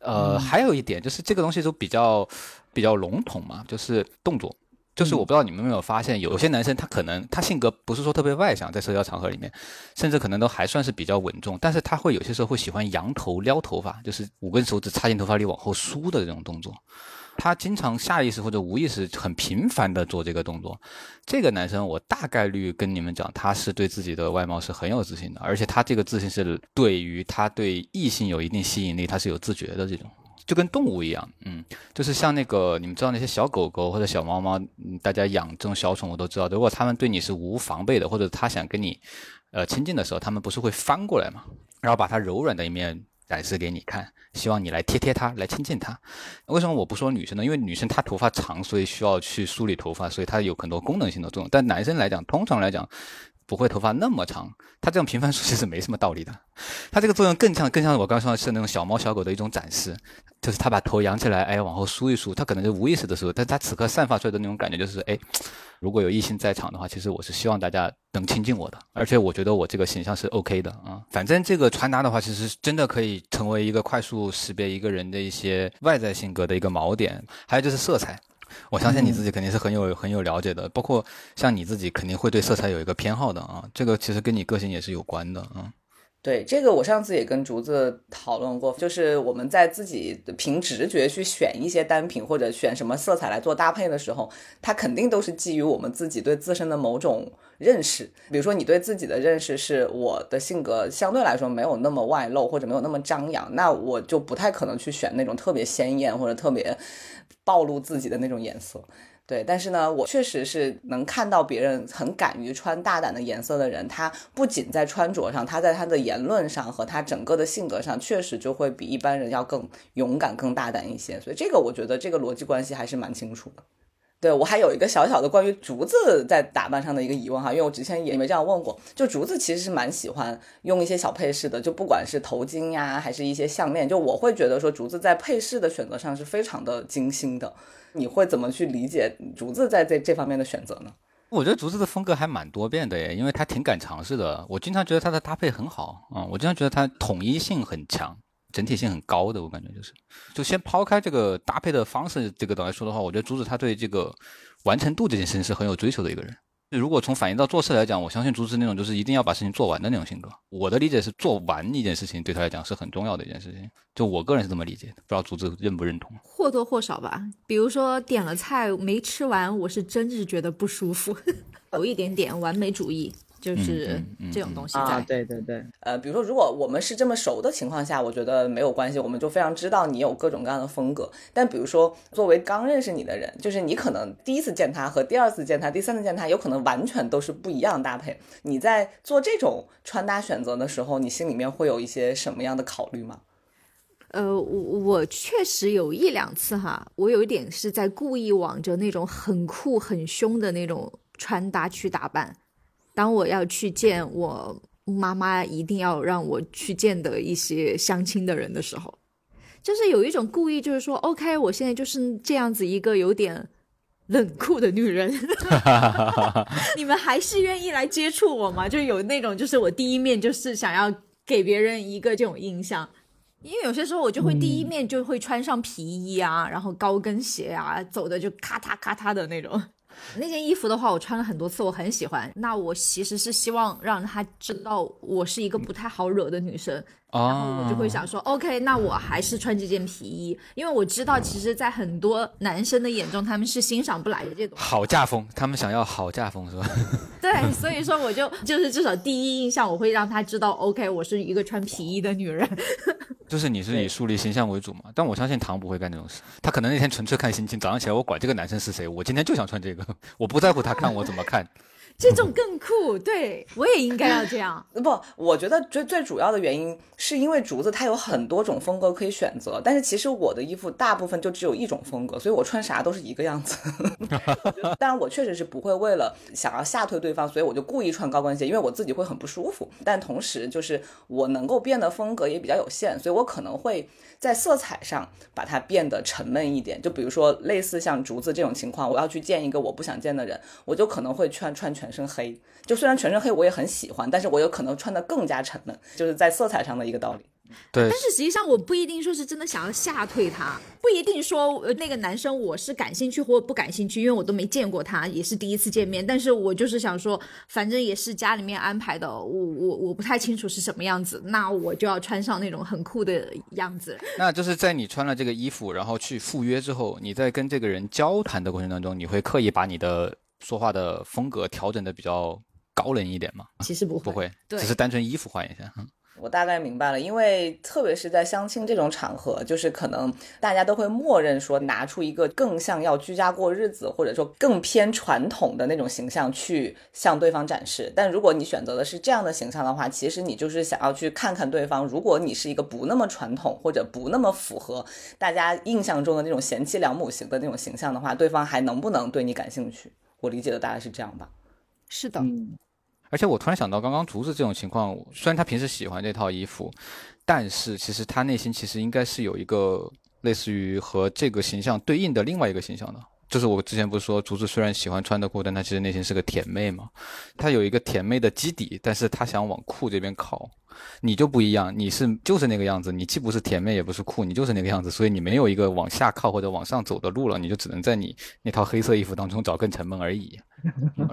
[0.00, 2.28] 呃，还有一点就是这个东西都比较
[2.72, 4.54] 比较笼统嘛，就是动作。
[4.94, 9.50] 就是我不知道你们有没有发现，有些男生他可能他性格不是说特别外向，在社交场合里面，
[9.96, 16.74] 甚至可能都还算是比较稳重，但是他会有些时候会喜欢扬头撩头发，就是五根手指插进头发里往后梳的这种动作。
[17.38, 20.78] 他经常下意识或者无意识很频繁的做这个动作。
[21.24, 30.10] 这个男生我大概率跟你们讲，他是对自己的外貌是很有自信的，而且他这个自信是对于他对异性有一定吸引力，他是有自觉的这种。
[30.46, 34.60] 就跟动物一样，嗯，就是像那个你们知道那些小狗狗或者小猫猫，
[35.00, 38.98] 大家养这种小宠物都知道，如果它们对你是无防备的，或者它想跟你，
[39.52, 41.44] 呃，亲近的时候，它们不是会翻过来嘛，
[41.80, 45.98] 然后把它柔软的一面展示给你看，希望你来贴贴它，来亲近它。
[46.46, 47.44] 为什么我不说女生呢？
[47.44, 51.48] 因为女生她头发长，所以需要去梳理头发，所以它有很多功能性的作用。
[51.50, 52.88] 但男生来讲，通常来讲。
[53.52, 56.34] 不会头发那么长，它这样频繁梳其实没什么道理的，
[56.90, 59.94] 它这个作用更像更像我刚刚说的是那种小猫小狗的一种展示，
[60.40, 65.18] 就是它把头扬起来，哎，往后梳一梳，它可能就无意识的时候，但它此刻散发出来的那种感觉就是，哎，
[65.80, 78.18] 如果有异性在场的话，其实我是希望大家能亲近我的，而且我觉得我这个形象是 OK 的啊，反正这个传达的话，其实真的可以成为一个快速识别一个人的一些外在性格的一个锚点，还有就是色彩。
[78.70, 81.04] 我相信你自己肯定是很有很有了解的，包括
[81.36, 85.72] 像你自己肯定会对色彩有一个偏好的啊，这个其实跟你个性也是有关的啊。
[86.24, 98.08] 对，这个我上次也跟竹子讨论过，就是我们在自己凭直觉去选一些单品或者选什么色彩来做搭配的时候，它肯定都是基于我们自己对自身的某种认识。
[98.30, 106.78] 比如说你对自己的认识是我的性格相对来说没有那么外露或者没有那么张扬，那我就不太可能去选那种特别鲜艳或者特别。
[107.44, 108.82] 暴露自己的那种颜色，
[109.26, 121.20] 对，但是呢，我确实是能看到别人很敢于穿大胆的颜色的人，他不仅在穿着上，他在他的言论上和他整个的性格上，确实就会比一般人要更勇敢、更大胆一些。
[121.20, 123.62] 所以这个我觉得这个逻辑关系还是蛮清楚的。
[124.22, 128.78] 对我还有一个小小的关于竹子在打扮上的一个疑问哈，因为我之前也没这样问过。
[128.94, 137.52] 就竹子其实是蛮喜欢用一些小配饰的，就不管是头巾呀，还是一些项链，就我会觉得说竹子在配饰的选择上是非常的精心的。
[137.94, 140.92] 你会怎么去理解竹子在这这方面的选择呢？
[141.28, 144.46] 我觉得竹子的风格还蛮多变的耶，因为他挺敢尝试的。
[144.48, 148.16] 我经常觉得他的搭配很好啊，我经常觉得他统一性很强。
[148.52, 149.92] 整体性很高的，我感觉就是，
[150.34, 154.14] 就先抛开这个搭配的方式这个来说的话，我觉得竹子他对这个
[154.64, 156.36] 完成度这件事情是很有追求的一个人。
[156.70, 160.30] 如果从反映到做事来讲，我相信竹子那种就是一定要把事情做完的那种性格。
[160.48, 163.70] 我的理解是，做完一件事情对他来讲是很重要的一件事情。
[163.94, 166.10] 就我个人是这么理解的，不知道竹子认不认同？
[166.22, 167.22] 或多或少吧。
[167.46, 171.14] 比如说点了菜没吃完，我是真是觉得不舒服，
[171.74, 173.12] 有一点点完美主义。
[173.42, 174.00] 就是
[174.32, 181.10] 这种东西在，对对对，呃，比如说，如果我们是这么熟的情况下，我觉得没有关系，我们就非常知道你有各种各样的风格。
[181.34, 188.16] 但比如说，作为刚认识你的人，就是你可能第一次见他和第二次见他、第三次见他，有可能完全都是不一样的搭配。
[188.42, 193.22] 你在做这种穿搭选择的时候，你心里面会有一些什么样的考虑吗？
[194.12, 202.36] 呃，我我确实有一两次哈，我有一点是在故意往着那种很酷、很凶的那种穿搭去打扮。
[202.94, 208.98] 当我要去见我妈妈，一定要让我去见的一些相亲的人的时候，
[209.62, 213.48] 就是有一种故意，就是说，OK，我现在就是这样子一个有点
[214.08, 215.10] 冷酷的女人，
[216.76, 218.68] 你们还是愿意来接触我吗？
[218.68, 220.92] 就有那种，就是我第一面就是想要
[221.24, 222.86] 给别人一个这种印象，
[223.42, 229.62] 因为有些时候我就会第一面就会穿上皮衣啊，然后高跟鞋啊，走的就咔嗒咔嗒的那种。
[230.16, 232.30] 那件衣服的话，我穿了很多次，我很喜欢。
[232.34, 246.66] 那我其实是希望让他知道我是一个不太好惹的女生，然后我就会想说，OK，那我还是穿这件皮衣，因为我知道，其实，在很多男生的眼中，他们是欣赏不来的这种好嫁风，他们想要好嫁风是吧？
[247.20, 252.48] 对，所以说我就就是至少第一印象，我会让他知道，OK，我是一个穿皮衣的女人。
[253.28, 254.84] 就是你是以树立形象为主嘛？
[254.94, 257.60] 但我相信唐不会干这种事，他可能那天纯粹看心情。
[257.60, 261.46] 早上起来我管这个男生是谁，我今天就想穿这个，我不在乎他看我怎么看。
[261.98, 264.64] 这种更酷，对我也应该要这样。
[264.82, 273.56] 不，我觉得最最主要的原因是因为竹子它有很多种风格可以选择，但是其实我的衣服大部分就只有一种风格，所以我穿啥都是一个样子。
[274.78, 279.68] 当然，我确实是不会为了想要吓退对方，所以我就故意穿高跟鞋，因为我自己会很不舒服。
[279.84, 283.88] 但同时，就是我能够变的风格也比较有限，所以我可能会。
[284.22, 292.40] 在色彩上把它变得沉闷一点，就比如说类似像竹子这种情况，我要去见一个我不想见的人，我就可能会穿穿全身黑。
[292.64, 297.24] 就虽然全身黑我也很喜欢，但是我有可能穿得更加沉闷，就是在色彩上的一个道理。
[297.70, 306.06] 对，但是实际上我不一定说是真的想要吓退他，不一定说呃那个男生我是感兴趣或不感兴趣，因为我都没见过他，也是第一次见面。
[306.06, 313.98] 但是我就是想说，反正也是家里面安排的，我我我不太清楚是什么样子，那我就要穿上那种很酷的样子。
[314.16, 322.36] 那就是在你穿了这个衣服，然后去赴约之后，你在跟这个人交谈的过程当中，你会刻意把你的说话的风格调整的比较
[322.74, 323.44] 高冷一点吗？
[323.60, 325.72] 其实不会，不会，只是单纯衣服换一下。
[326.20, 337.90] 我大概明白了，因为特别是在相亲这种场合，就是可能大家都会默认说拿出一个更像要居家过日子，或者说更偏传统的那种形象去向对方展示。
[337.96, 344.84] 但如果你选择的是这样的形象的话，其实你就是想要去看看对方，如果你是一个不那么传统或者不那么符合
[345.18, 349.90] 大家印象中的那种贤妻良母型的那种形象的话，对方还能不能对你感兴趣？
[350.22, 351.28] 我理解的大概是这样吧。
[351.88, 352.22] 是的。
[353.10, 356.72] 而且我突然想到，刚刚竹子这种情况，虽然他平时喜欢这套衣服，
[357.26, 359.90] 但是其实他内心其实应该是有一个
[360.22, 363.00] 类似于和这个形象对应的另外一个形象的。
[363.32, 366.90] 就是我之前不是说，竹子虽然喜欢穿的酷，但他其实内心是个甜妹嘛。
[367.34, 370.50] 他有一个甜妹的基底，但是他想往酷这边靠。
[371.00, 380.38] 你就不一样，你是就是那个样子，你既不是甜妹也不是酷，你就是那个样子，所以你没有一个往下靠或者往上走的路了，你就只能在你那套黑色衣服当中找更沉闷而已。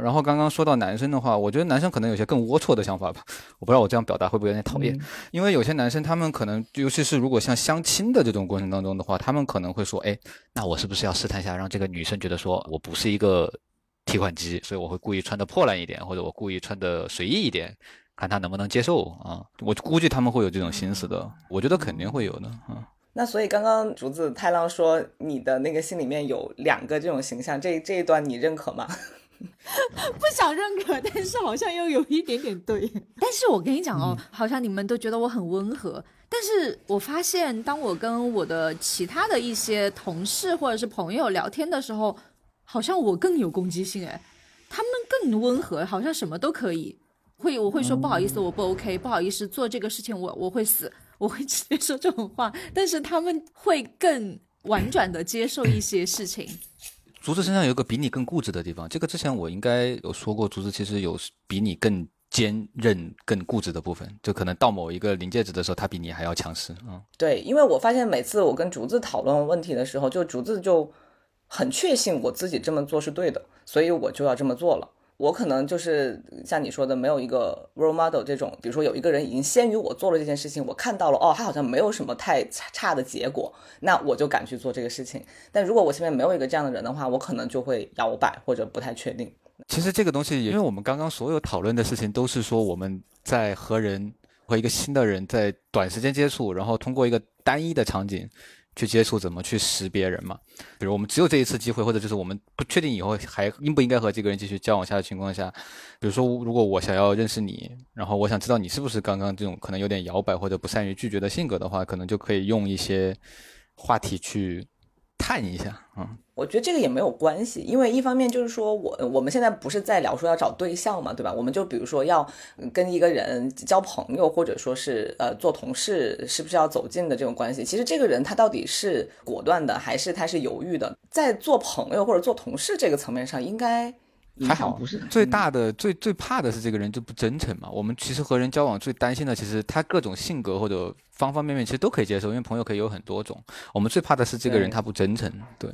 [0.02, 3.24] 然后刚刚说到男生的话，我觉得男生可能有些更龌龊的想法吧，
[3.60, 5.00] 我不知道我这样表达会不会有点讨厌，
[5.32, 10.18] 因为有些男生他们可能，尤其是如果像相亲的这种过程当中的话，他们可能会说，哎，
[10.54, 13.52] 那我是不是要试探一下，让这个女生觉得说我不是一个
[14.06, 17.76] 提款机，所以我会故意穿的破烂一点，或者我故意穿的随意一点。
[18.16, 19.40] 看他能不能接受啊？
[19.62, 22.86] 我估计他们会有这种心思的，我觉得肯定会有的啊。
[23.14, 28.86] 那所以刚刚竹子太郎说你的那个心里面有两个这种形象，这这一段你认可吗？
[30.20, 32.92] 不想认可，但是好像又有一点点对。
[33.20, 42.18] 但是我跟你讲哦，好像你们都觉得我很温和，但是我发现当我跟我的其他的一些同事或者是朋友聊天的时候，
[42.64, 44.22] 好像我更有攻击性哎，
[44.70, 47.00] 他们更温和，好像什么都可以。
[47.38, 52.52] 会，我会说不好意思，我不 OK，不好意思做这个事情，我我会死，我会直接说这种话。
[52.74, 56.46] 但是他们会更婉转的接受一些事情。
[57.30, 61.16] 竹子身上有一个比你更固执的地方，这个之前我应该有说过，竹子其实有
[61.46, 67.00] 比你更坚韧、更固执的部分，就可能到某一个临界值的时候，他比你还要强势啊。
[67.20, 70.92] 对，因为我发现每次我跟竹子讨论问题的时候，就竹子就
[71.46, 74.90] 很确信我自己这么做是对的，所以我就要这么做了。
[75.20, 85.22] 我可能就是像你说的，没有一个 role model 这种，比如说有一个人已经先于我做了这件事情，我看到了，哦，他好像没有什么太差的结果，那我就敢去做这个事情。
[85.52, 89.30] 但如果我前面没有一个这样的人的话，我可能就会摇摆或者不太确定。
[89.68, 94.14] 其实这个东西，因为我们刚刚所有讨论的事情都是说我们在和人
[94.46, 98.30] 和一个新的人在短时间接触，然后通过一个单一的场景。
[98.80, 100.40] 去接触怎么去识别人嘛？
[100.80, 105.54] 比如我们只有这一次机会，或者就是我们不确定以后还应不应该和这个人继续交往下的情况下，
[106.00, 113.14] 比如说如果我想要认识你，然后我想知道你是不是刚刚这种可能有点摇摆或者不善于拒绝的性格的话，可能就可以用一些
[113.76, 114.66] 话题去
[115.20, 116.18] 探一下，嗯。
[116.34, 121.34] 我觉得这个也没有关系，因为一方面就是说我我们现在不是在聊说要找对象嘛，对吧？
[121.34, 122.26] 我们就比如说要
[122.72, 127.66] 跟一个人交朋友，或者说是呃做同事，是不是要走近的这种关系？
[127.66, 130.98] 其实这个人他到底是果断的，还是他是犹豫的？
[131.10, 133.94] 在做朋友或者做同事这个层面上，应该。
[134.48, 137.70] 还好不是最大的最最怕的是这个人就不真诚嘛。
[137.70, 143.42] 我们其实和人交往最担心的，其实他各种性格或者方方面面其实都可以接受，因为朋友可以有很多种。
[143.74, 145.32] 我们最怕的是这个人他不真诚。
[145.58, 145.70] 对，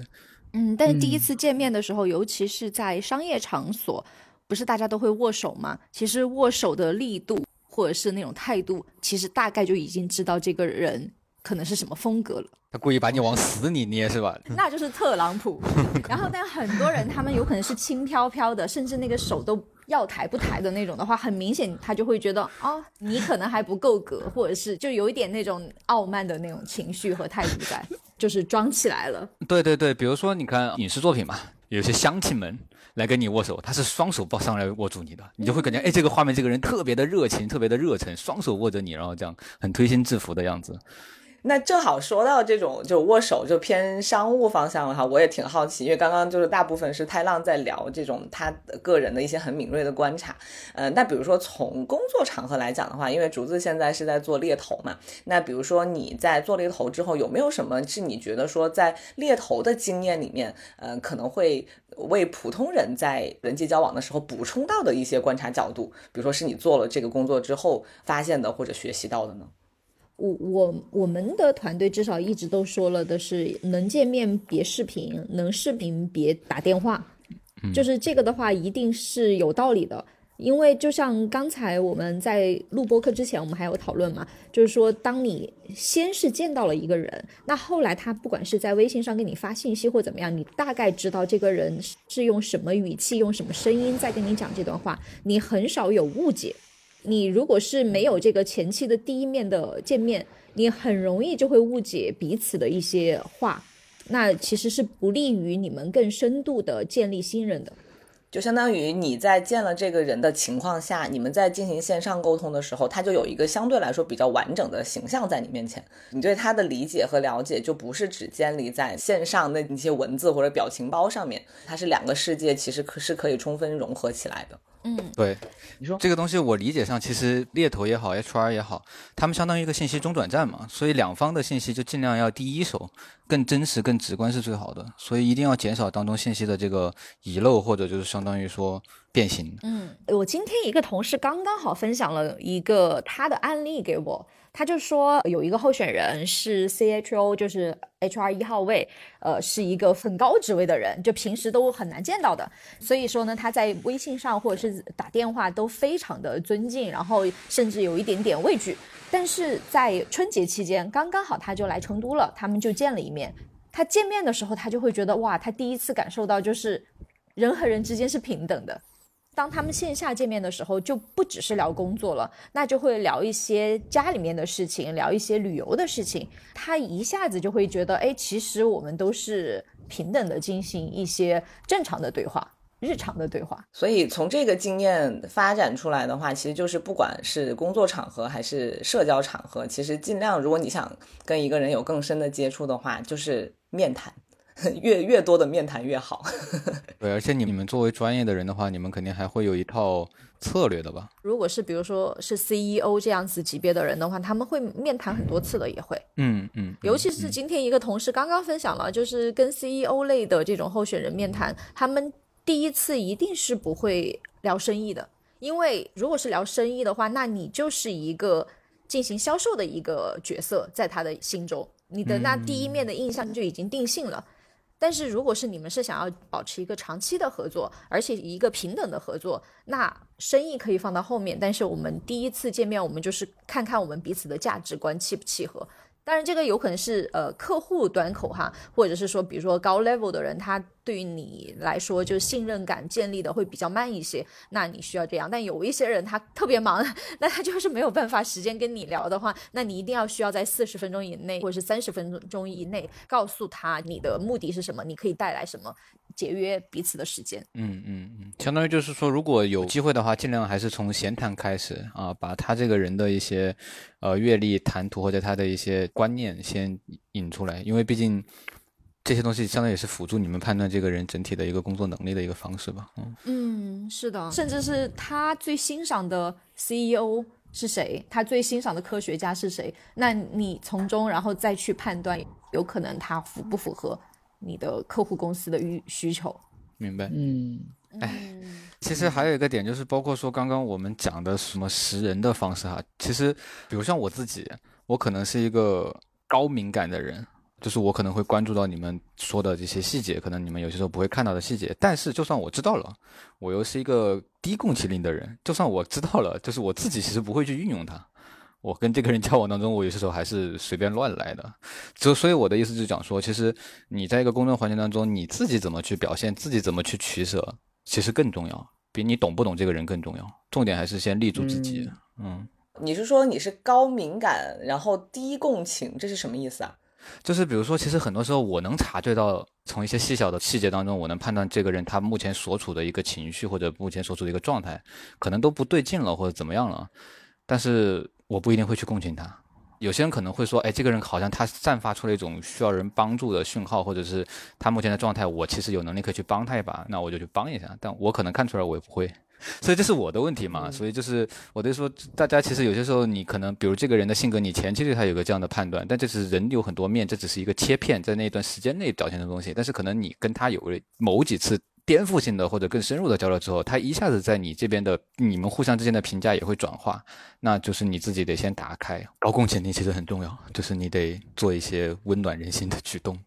[0.54, 4.04] 嗯，但是第一次见面的时候，尤其是在商业场所，
[4.48, 5.78] 不是大家都会握手吗？
[5.92, 11.12] 其实握手的力度或者是那种态度，其实大概就已经知道这个人
[11.44, 12.48] 可能是什么风格了。
[12.76, 14.38] 他故意把你往死里捏是吧？
[14.54, 15.62] 那就是特朗普。
[16.10, 19.58] 然后，但很多人他们有可能是轻飘飘的，甚至那个手都
[19.88, 27.82] 要抬不抬的那种的话，很明显他就会觉得哦，你可能还不够格，或者是就有一点那种傲慢的那种情绪和态度在，
[28.18, 29.26] 就是装起来了。
[29.48, 32.60] 对对对，比如说你看影视作品嘛，有些乡亲们
[32.96, 40.78] 来跟你握手，他是双手抱上来握住你的，你就会感觉哎，这个画面这个人特别的热情，特别的热忱，双手握着你，然后这样很推心置腹的样子。
[41.48, 50.36] 那正好说到这种就握手就偏商务方向了哈，我也挺好奇，因为刚刚就是大部分是太浪在聊这种他个人的一些很敏锐的观察。
[50.74, 69.46] 呃，那比如说从工作场合来讲的话，因为竹子现在是在做猎头嘛，那比如说你在做猎头之后，有没有什么是你觉得说在猎头的经验里面，呃，可能会为普通人在人际交往的时候补充到的一些观察角度，比如说是你做了这个工作之后发现的或者学习到的呢？
[70.18, 77.06] 我我我们的团队至少一直都说了的是，能见面别视频，能视频别打电话，
[77.74, 80.06] 就是这个的话一定是有道理的。
[80.38, 96.54] 因为就像刚才我们在录播课之前，我们还有讨论嘛，就是说当你先是见到了一个人，那后来他不管是在微信上给你发信息或怎么样，你大概知道这个人是用什么语气、用什么声音在跟你讲这段话，你很少有误解。
[97.08, 103.64] 你如果是没有这个前期的第一面的见面，你很容易就会误解彼此的一些话，
[104.10, 107.72] 那其实是不利于你们更深度的建立信任的。
[108.32, 124.60] 就相当于你在见了这个人的情况下，你们在进行线上沟通的时候，他就有一个相对来说比较完整的形象在你面前，你对他的理解和了解就不是只建立在线上那一些文字或者表情包上面，它是两个世界，其实可是可以充分融合起来的。
[124.88, 125.36] 嗯，对，
[125.80, 132.88] 你说这个东西，我理解上其实猎头也好，HR 也好，他们相当于一个信息中转站嘛，所以两方的信息就尽量要第一手，
[133.28, 136.94] 更真实、更直观是最好的，所以一定要减少当中信息的这个
[137.24, 139.58] 遗漏，或者就是相当于说变形。
[139.64, 144.28] 嗯，我今天一个同事刚刚好分享了一个他的案例给我。
[144.58, 148.88] 他就说有一个候选人是 CHO，就是 HR 一号位，
[149.20, 152.50] 呃，是一个很高职位的人，就平时都很难见到的。
[152.80, 158.78] 所以说呢，他在微信上或者是打电话都非常的尊敬，然后甚至有一点点畏惧。
[159.12, 163.34] 但是在春节期间，刚刚好他就来成都了，他们就见了一面。
[163.74, 166.82] 他见面的时候，他就会觉得哇，他第一次感受到就是
[167.34, 168.82] 人和人之间是平等的。
[169.36, 176.28] 当他们线下见面的时候，就不只是聊工作了，那就会聊一些家里面的事情，聊一些旅游的事情。
[176.54, 183.64] 他一下子就会觉得，哎，其实我们都是平等的进行一些正常的对话，日常的对话。
[183.74, 190.92] 所以从这个经验发展出来的话，其实就是不管是工作场合还是社交场合，其实尽量如果你想
[191.26, 194.14] 跟一个人有更深的接触的话，就是面谈。
[194.82, 196.24] 越越多的面谈越好，
[196.98, 200.08] 对，而且你们作为专业的人的话，你们肯定还会有一套
[200.40, 201.10] 策略的吧？
[201.22, 212.14] 如果是比如说是 CEO 这样子级别的人的话，他们会面谈很多次的，也会，嗯嗯，尤其是今天一个同事刚刚分享了，就是跟 CEO 类的这种候选人面谈，他们
[212.46, 218.48] 第一次一定是不会聊生意的，因为如果是聊生意的话，那你就是一个
[218.88, 224.24] 进行销售的一个角色，在他的心中，你的那第一面的印象就已经定性了。
[224.78, 231.38] 但是，如果是你们是想要保持一个长期的合作，而且一个平等的合作，那生意可以放到后面。
[231.40, 235.68] 但是我们第一次见面，我们就是看看我们彼此的价值观契不契合。
[236.06, 245.28] 当然，这个有可能是呃客户端口哈，或者是说，比如说高 level 的人，他对于你来说就信任感建立的会比较慢一些，那你需要这样。
[245.30, 246.86] 但有一些人他特别忙，
[247.20, 255.76] 那他就是没有办法时间跟你聊的话，那你一定要需要在四十分钟以内或者是三十分钟以内告诉他你的目的是什么，你可以带来什么。
[256.16, 257.46] 节约彼此的时间。
[257.54, 263.56] 嗯嗯嗯，相当于就是说，如果有机会的话，尽量还是从闲谈开始啊，把他这个人的一些
[264.00, 266.80] 呃阅历、谈吐或者他的一些观念先
[267.12, 268.24] 引出来，因为毕竟
[269.04, 272.90] 这些东西相当于也是辅助你们判断这个人整体的一个工作能力的一个方式吧。
[272.98, 282.20] 嗯嗯，是的，甚至是他最欣赏的 CEO 是谁，他最欣赏的科学家是谁，那你从中然后再去判断，
[282.52, 284.00] 有可能他符不符合
[284.40, 286.36] 你的客户公司的需需求。
[286.78, 287.10] 明白。
[287.14, 287.60] 嗯，
[288.02, 288.34] 哎，
[288.82, 293.34] 其实还有一个点就是，包括说刚刚我们讲的什么识人的方式哈，其实
[293.70, 294.46] 比如像我自己，
[294.86, 295.96] 我可能是一个
[296.28, 297.26] 高敏感的人。
[297.62, 301.76] 就是我可能会关注到你们说的这些细节，可能你们有些时候不会看到的细节。
[301.80, 302.94] 但是就算我知道了，
[303.40, 305.36] 我又是一个低共情力的人。
[305.44, 308.06] 就算我知道了，就是我自己其实不会去运用它。
[308.66, 311.54] 我跟这个人交往当中，我有些时候还是随便乱来的。
[311.94, 313.56] 就所以我的意思就是讲说，其实
[313.90, 320.28] 你在一个工作环境当中，你自己怎么去表现，自己怎么去取舍，其实更重要，比你懂不懂这个人更重要。
[320.50, 321.88] 重点还是先立住自己。
[322.18, 322.48] 嗯，
[322.82, 326.76] 你是说你是高敏感，然后低共情，这是什么意思啊？
[327.22, 334.84] 就是比如说，其实很多时候我能察觉到，从一些细小的细节当中，我能判断这个人他目前所处的一个情绪或者目前所处的一个状态，
[335.20, 336.90] 可能都不对劲了或者怎么样了，
[337.46, 339.36] 但是我不一定会去共情他。
[339.80, 344.26] 有些人可能会说，哎，这个人好像他散发出了一种需要人帮助的讯号，或者是
[344.58, 347.76] 他目前的状态，我其实有能力可以去帮他一把，那我就去帮一下。
[347.80, 349.12] 但我可能看出来，我也不会。
[349.62, 350.72] 所以这是我的问题嘛？
[350.72, 359.54] 所以就是我得说，大家其实有些时候你可能，比如这个人的性格，你前期对他有个这样的判断，但这是人有很多面，这只是一个切片，在那段时间内表现的东西。
[359.54, 367.04] 但是可能你跟他有了某几次颠覆性的或者更深入的交流之后，他一下子在你这边的你们互相之间的评价也会转化，
[367.40, 369.06] 那就是你自己得先打开。
[369.20, 373.18] 高共情力其实很重要，就是你得做一些温暖人心的举动。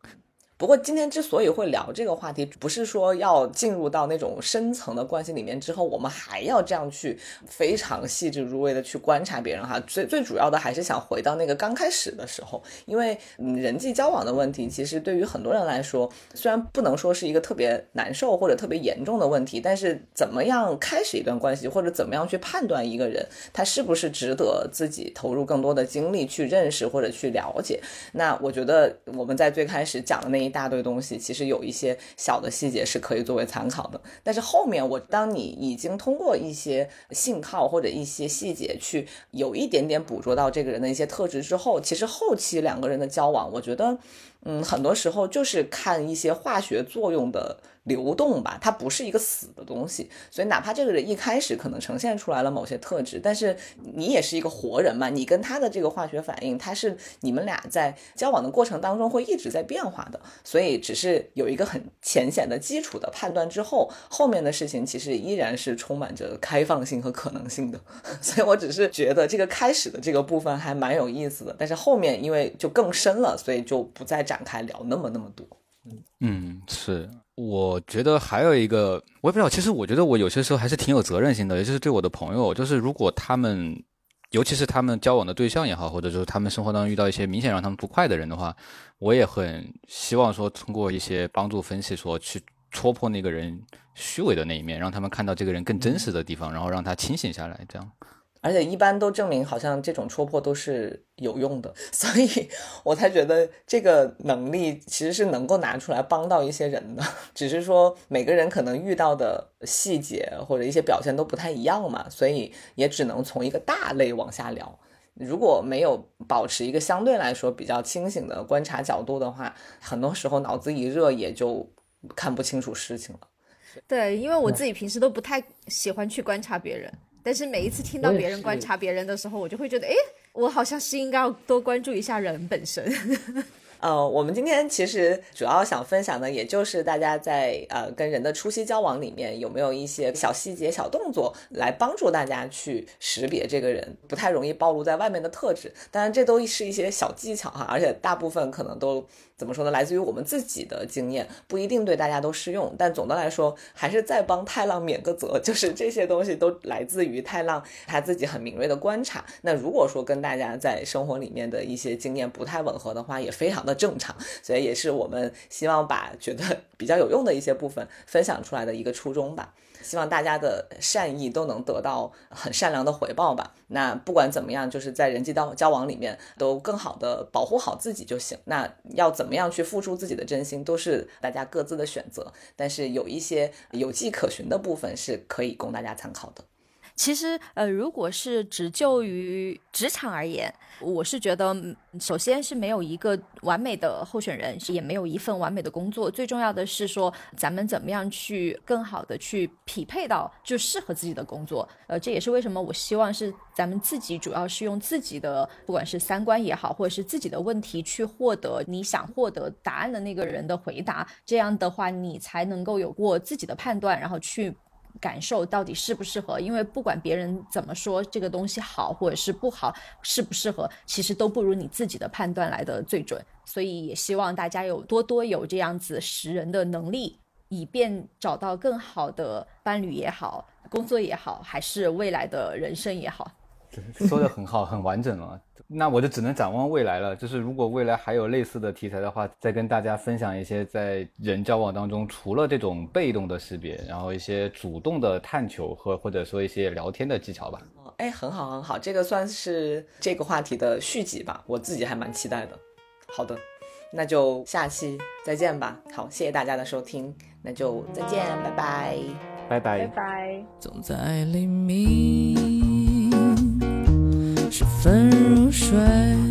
[0.58, 9.78] 不过今天之所以会聊这个话题，不是说要进入到那种深层的关系里面之后，我们还要这样去非常细致入微的去观察别人哈。
[9.86, 27.80] 最最主要的还是想回到那个刚开始的时候，因为人际交往的问题，其实对于很多人来说，虽然不能说是一个特别难受或者特别严重的问题，但是怎么样开始一段关系，或者怎么样去判断一个人他是不是值得自己投入更多的精力去认识或者去了解，
[28.10, 30.47] 那我觉得我们在最开始讲的那一。
[30.48, 34.00] 一大堆东西，其实有一些小的细节是可以作为参考的。
[34.24, 43.98] 但是后面，我当你已经通过一些信号或者一些细节去有一点点捕捉到这个人的一些特质之后，其实后期两个人的交往，我觉得，
[44.44, 47.58] 嗯，很多时候就是看一些化学作用的。
[47.84, 53.56] 流动吧，它不是一个死的东西，所以哪怕这个人一开始可能呈现出来了某些特质，但是
[53.94, 67.80] 你也是一个活人嘛，你跟他的这个化学反应，它是你们俩在交往的过程当中会一直在变化的，所以只是有一个很浅显的基础的判断之后，后面的事情其实依然是充满着开放性和可能性的，
[68.20, 75.46] 所以我只是觉得这个开始的这个部分还蛮有意思的，但是后面因为就更深了，所以就不再展开聊那么那么多。
[76.20, 77.08] 嗯，是。
[77.34, 79.48] 我觉得还有一个，我也不知道。
[79.48, 83.82] 其实我觉得我有些时候还是挺有责任心的，尤其是对我的朋友，就是如果他们，
[84.32, 88.54] 尤其是他们交往的对象也好，或者就是他们生活当中遇到一些明显让他们不快的人的话，
[88.98, 93.58] 我也很希望说通过一些帮助分析，说去戳破那个人
[93.94, 97.90] 虚伪的那一面，让他们看到这个人更真实的地方，然后让他清醒下来，这样。
[98.40, 102.48] 而且一般都证明，好像这种戳破都是有用的， 所以
[102.84, 107.02] 我才觉得这个能力其实是能够拿出来帮到一些人的。
[107.34, 114.78] 只是说每个人可能遇到的细节或者一些表现都不太一样嘛，所以也只能从一个大类往下聊。
[115.14, 121.68] 如果没有保持一个相对来说比较清醒的观察角度的话，很多时候脑子一热也就
[122.14, 123.20] 看不清楚事情了。
[123.88, 126.92] 对，因为我自己平时都不太喜欢去观察别人。
[127.22, 129.92] 但是每一次听到别人观察别人的时候，我就会觉得，哎，
[130.32, 132.84] 我好像是应该要多关注一下人本身。
[133.80, 145.72] 呃，我们今天其实主要想分享的，也就是大家在呃跟人的初期交往里面，有没有一些小细节、小动作来帮助大家去识别这个人不太容易暴露在外面的特质。
[145.92, 149.06] 当然，这都是一些小技巧哈，而且大部分可能都
[149.38, 149.70] 怎么说呢？
[149.70, 152.74] 来自于我们自己的经验，不一定对大家都适用。
[152.76, 159.24] 但总的来说，还是在帮太浪免个责， 就是这些东西都来自于太浪他自己很敏锐的观察。
[159.42, 163.64] 那如果说跟大家在生活里面的一些经验不太吻合的话，也非常。
[163.68, 166.42] 的正常，所以也是我们希望把觉得
[166.78, 169.52] 比较有用的一些部分分享出来的一个初衷吧。
[169.88, 173.54] 希望大家的善意都能得到很善良的回报吧。
[173.68, 178.36] 那不管怎么样，就是在人际交交往里面都更好的保护好自己就行。
[178.44, 182.30] 那要怎么样去付出自己的真心，都是大家各自的选择。
[182.54, 186.44] 但是有一些有迹可循的部分是可以供大家参考的。
[186.98, 191.56] 其实，呃，如果是只就于职场而言，我是觉得，
[192.00, 196.10] 首先是没有一个完美的候选人，也没有一份完美的工作。
[196.10, 201.66] 最重要的是说，咱们怎么样去更好的去匹配到就适合自己的工作。
[201.86, 211.06] 呃，这也是为什么我希望是咱们自己主要是用自己的，不管是三观也好，或者是自己的问题去获得你想获得答案的那个人的回答。
[211.24, 214.52] 这样的话，你才能够有过自己的判断，然后去。
[215.00, 216.38] 感受到底适不适合？
[216.38, 223.24] 因为不管别人怎么说这个东西好或者是不好，适不适合，其实都不如你自己的判断来的最准。
[223.44, 227.18] 所以也希望大家有多多有这样子识人的能力，
[227.48, 233.30] 以便找到更好的伴侣也好，工作也好，还是未来的人生也好。
[234.08, 235.40] 说的很好，很完整了。
[235.70, 237.14] 那我就只能展望未来了。
[237.14, 247.60] 就是如果未来还有类似的题材的话，再跟大家分享一些在人交往当中，除了这种被动的识别，然后一些主动的探求和或者说一些聊天的技巧吧。
[247.84, 252.58] 哦哎，很好很好，这个算是这个话题的续集吧，我自己还蛮期待的。
[253.08, 253.36] 好的，
[253.92, 255.78] 那就下期再见吧。
[255.92, 258.96] 好，谢谢大家的收听，那就再见，拜拜，
[259.50, 260.44] 拜拜，拜拜。
[260.58, 262.17] 总在黎明。
[264.80, 266.27] 分如水。